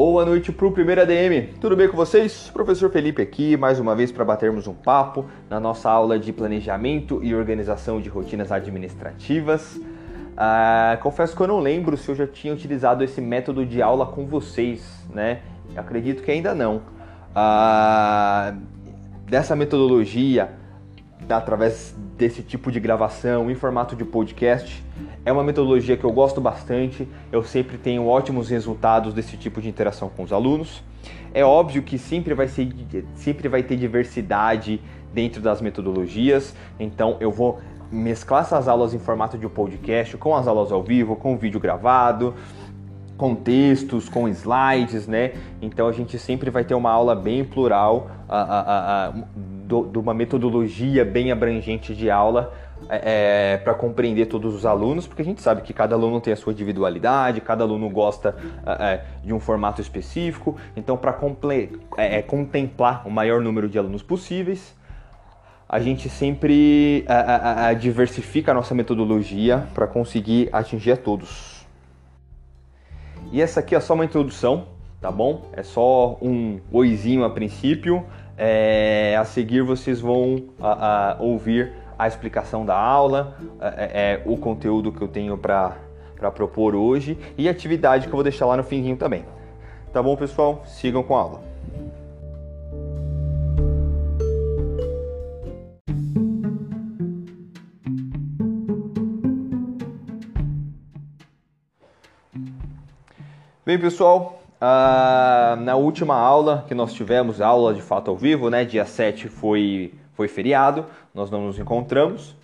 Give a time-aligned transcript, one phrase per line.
[0.00, 1.58] Boa noite para o primeiro ADM.
[1.60, 2.48] Tudo bem com vocês?
[2.52, 7.18] Professor Felipe aqui, mais uma vez para batermos um papo na nossa aula de planejamento
[7.20, 9.76] e organização de rotinas administrativas.
[10.36, 14.06] Ah, confesso que eu não lembro se eu já tinha utilizado esse método de aula
[14.06, 15.40] com vocês, né?
[15.76, 16.82] Acredito que ainda não.
[17.34, 18.54] Ah,
[19.26, 20.57] dessa metodologia,
[21.28, 24.84] através desse tipo de gravação em formato de podcast.
[25.24, 29.68] É uma metodologia que eu gosto bastante, eu sempre tenho ótimos resultados desse tipo de
[29.68, 30.82] interação com os alunos.
[31.34, 32.68] É óbvio que sempre vai, ser,
[33.14, 34.80] sempre vai ter diversidade
[35.12, 37.58] dentro das metodologias, então eu vou
[37.90, 42.34] mesclar essas aulas em formato de podcast com as aulas ao vivo, com vídeo gravado,
[43.16, 45.32] com textos, com slides, né?
[45.60, 49.14] Então a gente sempre vai ter uma aula bem plural, a, a, a,
[49.68, 52.54] de uma metodologia bem abrangente de aula
[52.88, 56.32] é, é para compreender todos os alunos, porque a gente sabe que cada aluno tem
[56.32, 58.34] a sua individualidade, cada aluno gosta
[58.66, 61.16] é, é de um formato específico, então para
[61.96, 64.74] é, é, contemplar o maior número de alunos possíveis,
[65.68, 67.04] a gente sempre
[67.78, 71.66] diversifica a nossa metodologia para conseguir atingir a todos.
[73.30, 75.50] E essa aqui é só uma introdução, tá bom?
[75.52, 78.06] É só um oizinho a princípio.
[78.40, 84.36] É, a seguir vocês vão a, a, ouvir a explicação da aula, é, é, o
[84.36, 85.76] conteúdo que eu tenho para
[86.32, 89.24] propor hoje e a atividade que eu vou deixar lá no finzinho também.
[89.92, 90.62] Tá bom, pessoal?
[90.66, 91.58] Sigam com a aula.
[103.66, 108.64] Bem, pessoal, Uh, na última aula que nós tivemos, aula de fato ao vivo, né?
[108.64, 112.36] Dia 7 foi, foi feriado, nós não nos encontramos.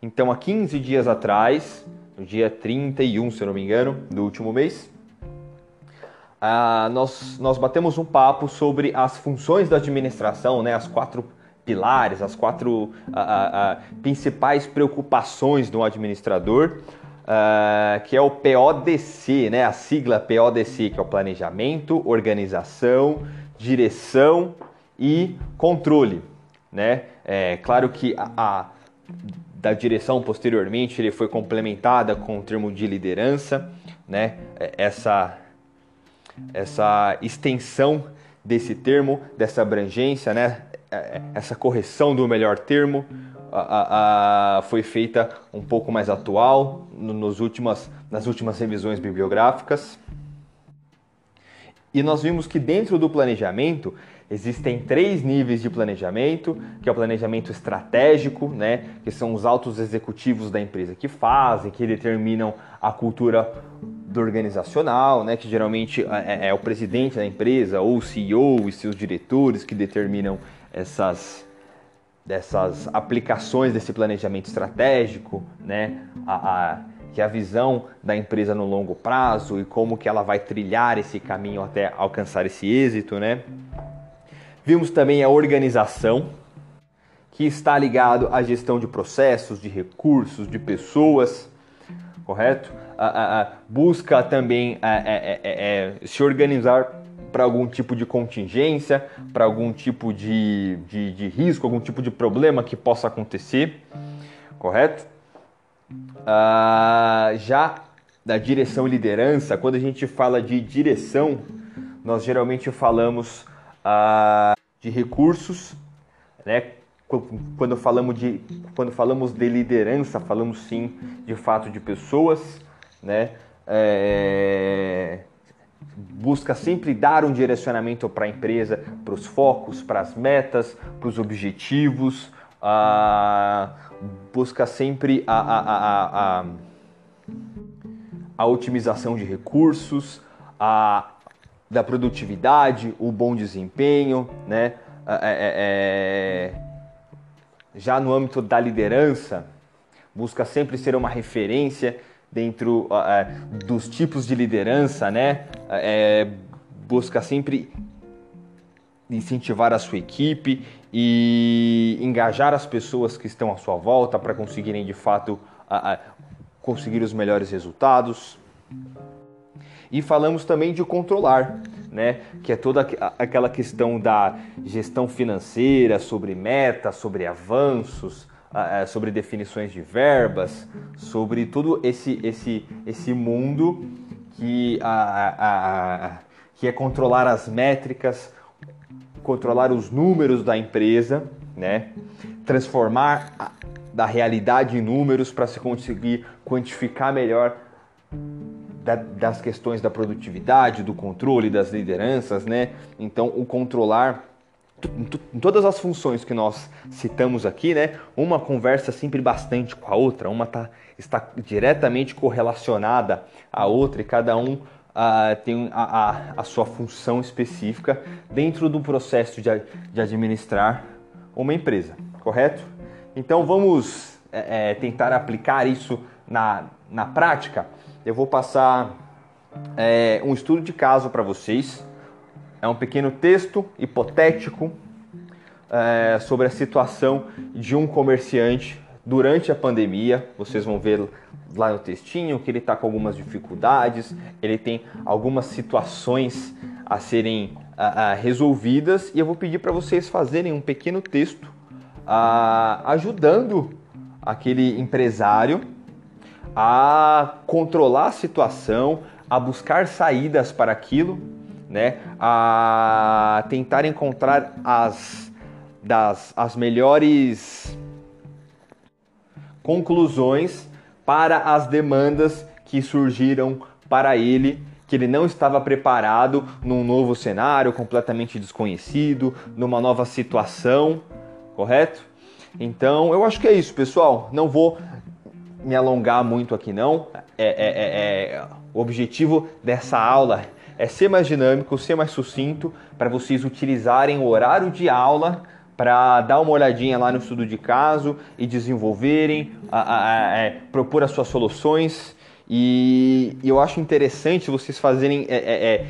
[0.00, 1.84] Então, há 15 dias atrás,
[2.16, 4.88] no dia 31, se eu não me engano, do último mês,
[6.40, 10.72] uh, nós, nós batemos um papo sobre as funções da administração, né?
[10.72, 11.24] As quatro
[11.64, 16.78] pilares, as quatro uh, principais preocupações do administrador
[17.24, 19.64] uh, que é o PODC, né?
[19.64, 23.22] A sigla PODC, que é o Planejamento, Organização,
[23.58, 24.54] Direção
[24.98, 26.22] e Controle,
[26.72, 27.04] né?
[27.24, 28.66] É claro que a, a
[29.54, 33.70] da direção posteriormente ele foi complementada com o termo de liderança,
[34.08, 34.38] né?
[34.58, 35.38] É, essa
[36.54, 38.04] essa extensão
[38.44, 40.62] desse termo, dessa abrangência, né?
[40.90, 43.04] É, é, essa correção do melhor termo,
[43.52, 49.98] a, a, foi feita um pouco mais atual nos últimas, nas últimas revisões bibliográficas.
[51.92, 53.94] E nós vimos que dentro do planejamento
[54.30, 59.80] existem três níveis de planejamento, que é o planejamento estratégico, né, que são os altos
[59.80, 63.52] executivos da empresa que fazem, que determinam a cultura
[63.82, 68.72] do organizacional, né, que geralmente é, é o presidente da empresa ou o CEO e
[68.72, 70.38] seus diretores que determinam
[70.72, 71.44] essas
[72.30, 76.04] dessas aplicações desse planejamento estratégico, né?
[76.24, 76.78] A, a,
[77.12, 81.18] que a visão da empresa no longo prazo e como que ela vai trilhar esse
[81.18, 83.42] caminho até alcançar esse êxito, né?
[84.64, 86.28] Vimos também a organização,
[87.32, 91.50] que está ligado à gestão de processos, de recursos, de pessoas,
[92.24, 92.72] correto?
[92.96, 96.99] A, a, busca também é, é, é, se organizar
[97.30, 102.10] para algum tipo de contingência, para algum tipo de, de, de, risco, algum tipo de
[102.10, 103.82] problema que possa acontecer,
[104.58, 105.06] correto?
[106.26, 107.76] Ah, já
[108.24, 111.40] da direção e liderança, quando a gente fala de direção,
[112.04, 113.44] nós geralmente falamos
[113.84, 115.74] ah, de recursos,
[116.44, 116.72] né?
[117.56, 118.40] Quando falamos de
[118.76, 120.96] quando falamos de liderança, falamos sim
[121.26, 122.60] de fato de pessoas,
[123.02, 123.32] né?
[123.66, 125.20] É,
[125.96, 131.08] busca sempre dar um direcionamento para a empresa, para os focos, para as metas, para
[131.08, 132.30] os objetivos,
[132.62, 133.72] uh,
[134.32, 136.44] busca sempre a, a, a,
[138.38, 140.20] a, otimização de recursos,
[140.58, 141.10] a,
[141.70, 144.74] da produtividade, o bom desempenho, né?
[145.06, 146.54] É, é, é,
[147.74, 149.46] já no âmbito da liderança,
[150.14, 151.98] busca sempre ser uma referência
[152.32, 155.46] dentro uh, dos tipos de liderança, né?
[155.68, 156.28] É,
[156.86, 157.72] busca sempre
[159.08, 164.84] incentivar a sua equipe e engajar as pessoas que estão à sua volta para conseguirem
[164.84, 165.32] de fato
[165.68, 165.98] uh, uh,
[166.62, 168.38] conseguir os melhores resultados.
[169.90, 171.60] E falamos também de controlar,
[171.90, 172.20] né?
[172.44, 172.86] Que é toda
[173.18, 178.28] aquela questão da gestão financeira, sobre metas, sobre avanços,
[178.86, 183.88] sobre definições de verbas, sobre todo esse, esse, esse mundo
[184.32, 186.18] que, a, a,
[186.56, 188.34] que é controlar as métricas,
[189.22, 191.24] controlar os números da empresa,
[191.56, 191.90] né?
[192.44, 193.52] Transformar a,
[193.92, 197.56] da realidade em números para se conseguir quantificar melhor
[198.82, 202.70] da, das questões da produtividade, do controle, das lideranças, né?
[202.98, 204.29] Então, o controlar
[205.34, 207.98] em todas as funções que nós citamos aqui, né?
[208.16, 214.04] Uma conversa sempre bastante com a outra, uma tá, está diretamente correlacionada à outra e
[214.04, 219.50] cada um uh, tem a, a, a, sua função específica dentro do processo de,
[219.92, 220.84] de administrar
[221.34, 222.62] uma empresa, correto?
[223.14, 227.66] Então vamos é, é, tentar aplicar isso na, na prática.
[228.04, 228.96] Eu vou passar
[229.76, 231.84] é, um estudo de caso para vocês.
[232.62, 234.70] É um pequeno texto hipotético
[235.70, 237.24] é, sobre a situação
[237.54, 240.28] de um comerciante durante a pandemia.
[240.36, 241.08] Vocês vão ver
[241.56, 246.54] lá no textinho que ele está com algumas dificuldades, ele tem algumas situações
[246.84, 251.50] a serem a, a, resolvidas e eu vou pedir para vocês fazerem um pequeno texto
[252.06, 253.70] a, ajudando
[254.20, 255.62] aquele empresário
[256.54, 261.18] a controlar a situação, a buscar saídas para aquilo,
[261.70, 261.98] né?
[262.18, 265.30] A tentar encontrar as
[265.82, 267.78] das as melhores
[269.62, 270.68] conclusões
[271.06, 277.72] para as demandas que surgiram para ele, que ele não estava preparado num novo cenário
[277.72, 281.02] completamente desconhecido, numa nova situação,
[281.56, 282.04] correto?
[282.58, 284.28] Então, eu acho que é isso, pessoal.
[284.32, 284.78] Não vou
[285.64, 287.08] me alongar muito aqui não.
[287.38, 290.42] É, é, é, é, o objetivo dessa aula
[290.80, 295.42] é ser mais dinâmico, ser mais sucinto, para vocês utilizarem o horário de aula
[295.76, 300.56] para dar uma olhadinha lá no estudo de caso e desenvolverem, a, a, a, é,
[300.72, 302.16] propor as suas soluções.
[302.48, 305.86] E, e, eu acho interessante vocês fazerem é, é, é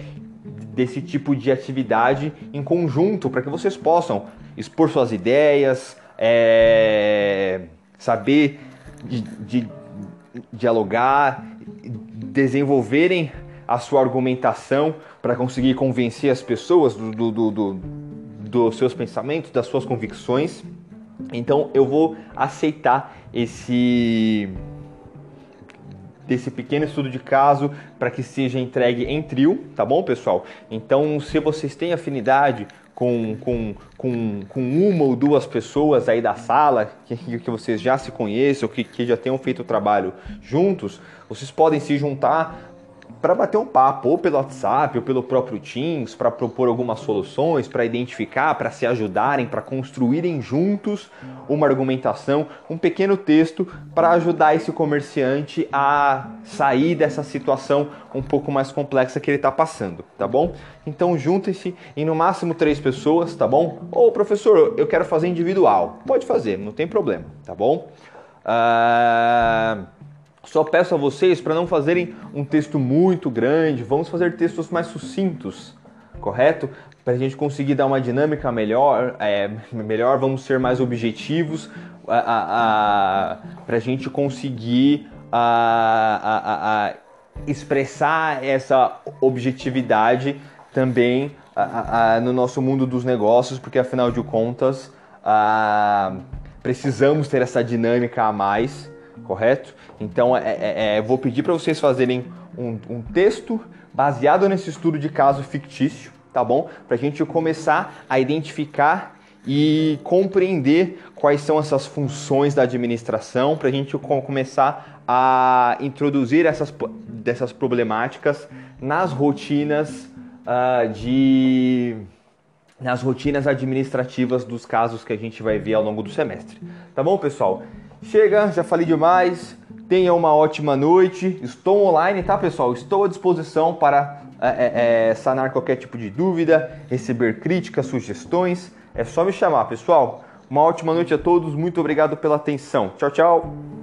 [0.75, 4.25] desse tipo de atividade em conjunto, para que vocês possam
[4.57, 7.61] expor suas ideias, é,
[7.97, 8.59] saber
[9.05, 9.69] de, de
[10.53, 11.47] dialogar,
[12.13, 13.31] desenvolverem
[13.71, 17.75] a sua argumentação para conseguir convencer as pessoas do, do, do,
[18.41, 20.65] dos seus pensamentos, das suas convicções.
[21.33, 24.49] Então eu vou aceitar esse
[26.27, 30.45] desse pequeno estudo de caso para que seja entregue em trio, tá bom, pessoal?
[30.71, 36.35] Então, se vocês têm afinidade com, com, com, com uma ou duas pessoas aí da
[36.37, 41.01] sala que, que vocês já se conheçam, que, que já tenham feito o trabalho juntos,
[41.29, 42.71] vocês podem se juntar
[43.21, 47.69] para bater um papo, ou pelo WhatsApp, ou pelo próprio Teams, para propor algumas soluções,
[47.69, 51.11] para identificar, para se ajudarem, para construírem juntos
[51.49, 58.51] uma argumentação, um pequeno texto para ajudar esse comerciante a sair dessa situação um pouco
[58.51, 60.55] mais complexa que ele está passando, tá bom?
[60.87, 63.81] Então juntem-se em no máximo três pessoas, tá bom?
[63.93, 67.89] Ou professor, eu quero fazer individual, pode fazer, não tem problema, tá bom?
[68.45, 70.00] Uh...
[70.51, 74.89] Só peço a vocês para não fazerem um texto muito grande, vamos fazer textos mais
[74.89, 75.77] sucintos,
[76.21, 76.69] correto?
[77.05, 81.71] Para a gente conseguir dar uma dinâmica melhor, é, melhor vamos ser mais objetivos,
[82.05, 83.39] para
[83.69, 86.95] a gente conseguir a,
[87.47, 90.35] expressar essa objetividade
[90.75, 91.31] também
[92.25, 94.93] no nosso mundo dos negócios, porque afinal de contas
[96.61, 98.91] precisamos ter essa dinâmica a mais
[99.25, 99.75] correto?
[100.01, 102.25] Então, é, é, é vou pedir para vocês fazerem
[102.57, 103.61] um, um, texto
[103.93, 106.69] baseado nesse estudo de caso fictício, tá bom?
[106.87, 113.69] Para a gente começar a identificar e compreender quais são essas funções da administração, para
[113.69, 116.73] a gente começar a introduzir essas
[117.09, 118.49] dessas problemáticas
[118.81, 120.09] nas rotinas
[120.47, 121.97] uh, de
[122.81, 126.59] nas rotinas administrativas dos casos que a gente vai ver ao longo do semestre.
[126.95, 127.63] Tá bom, pessoal?
[128.03, 129.57] Chega, já falei demais.
[129.89, 131.39] Tenha uma ótima noite.
[131.43, 132.73] Estou online, tá, pessoal?
[132.73, 138.73] Estou à disposição para é, é, é, sanar qualquer tipo de dúvida, receber críticas, sugestões.
[138.95, 140.25] É só me chamar, pessoal.
[140.49, 141.55] Uma ótima noite a todos.
[141.55, 142.93] Muito obrigado pela atenção.
[142.97, 143.80] Tchau, tchau.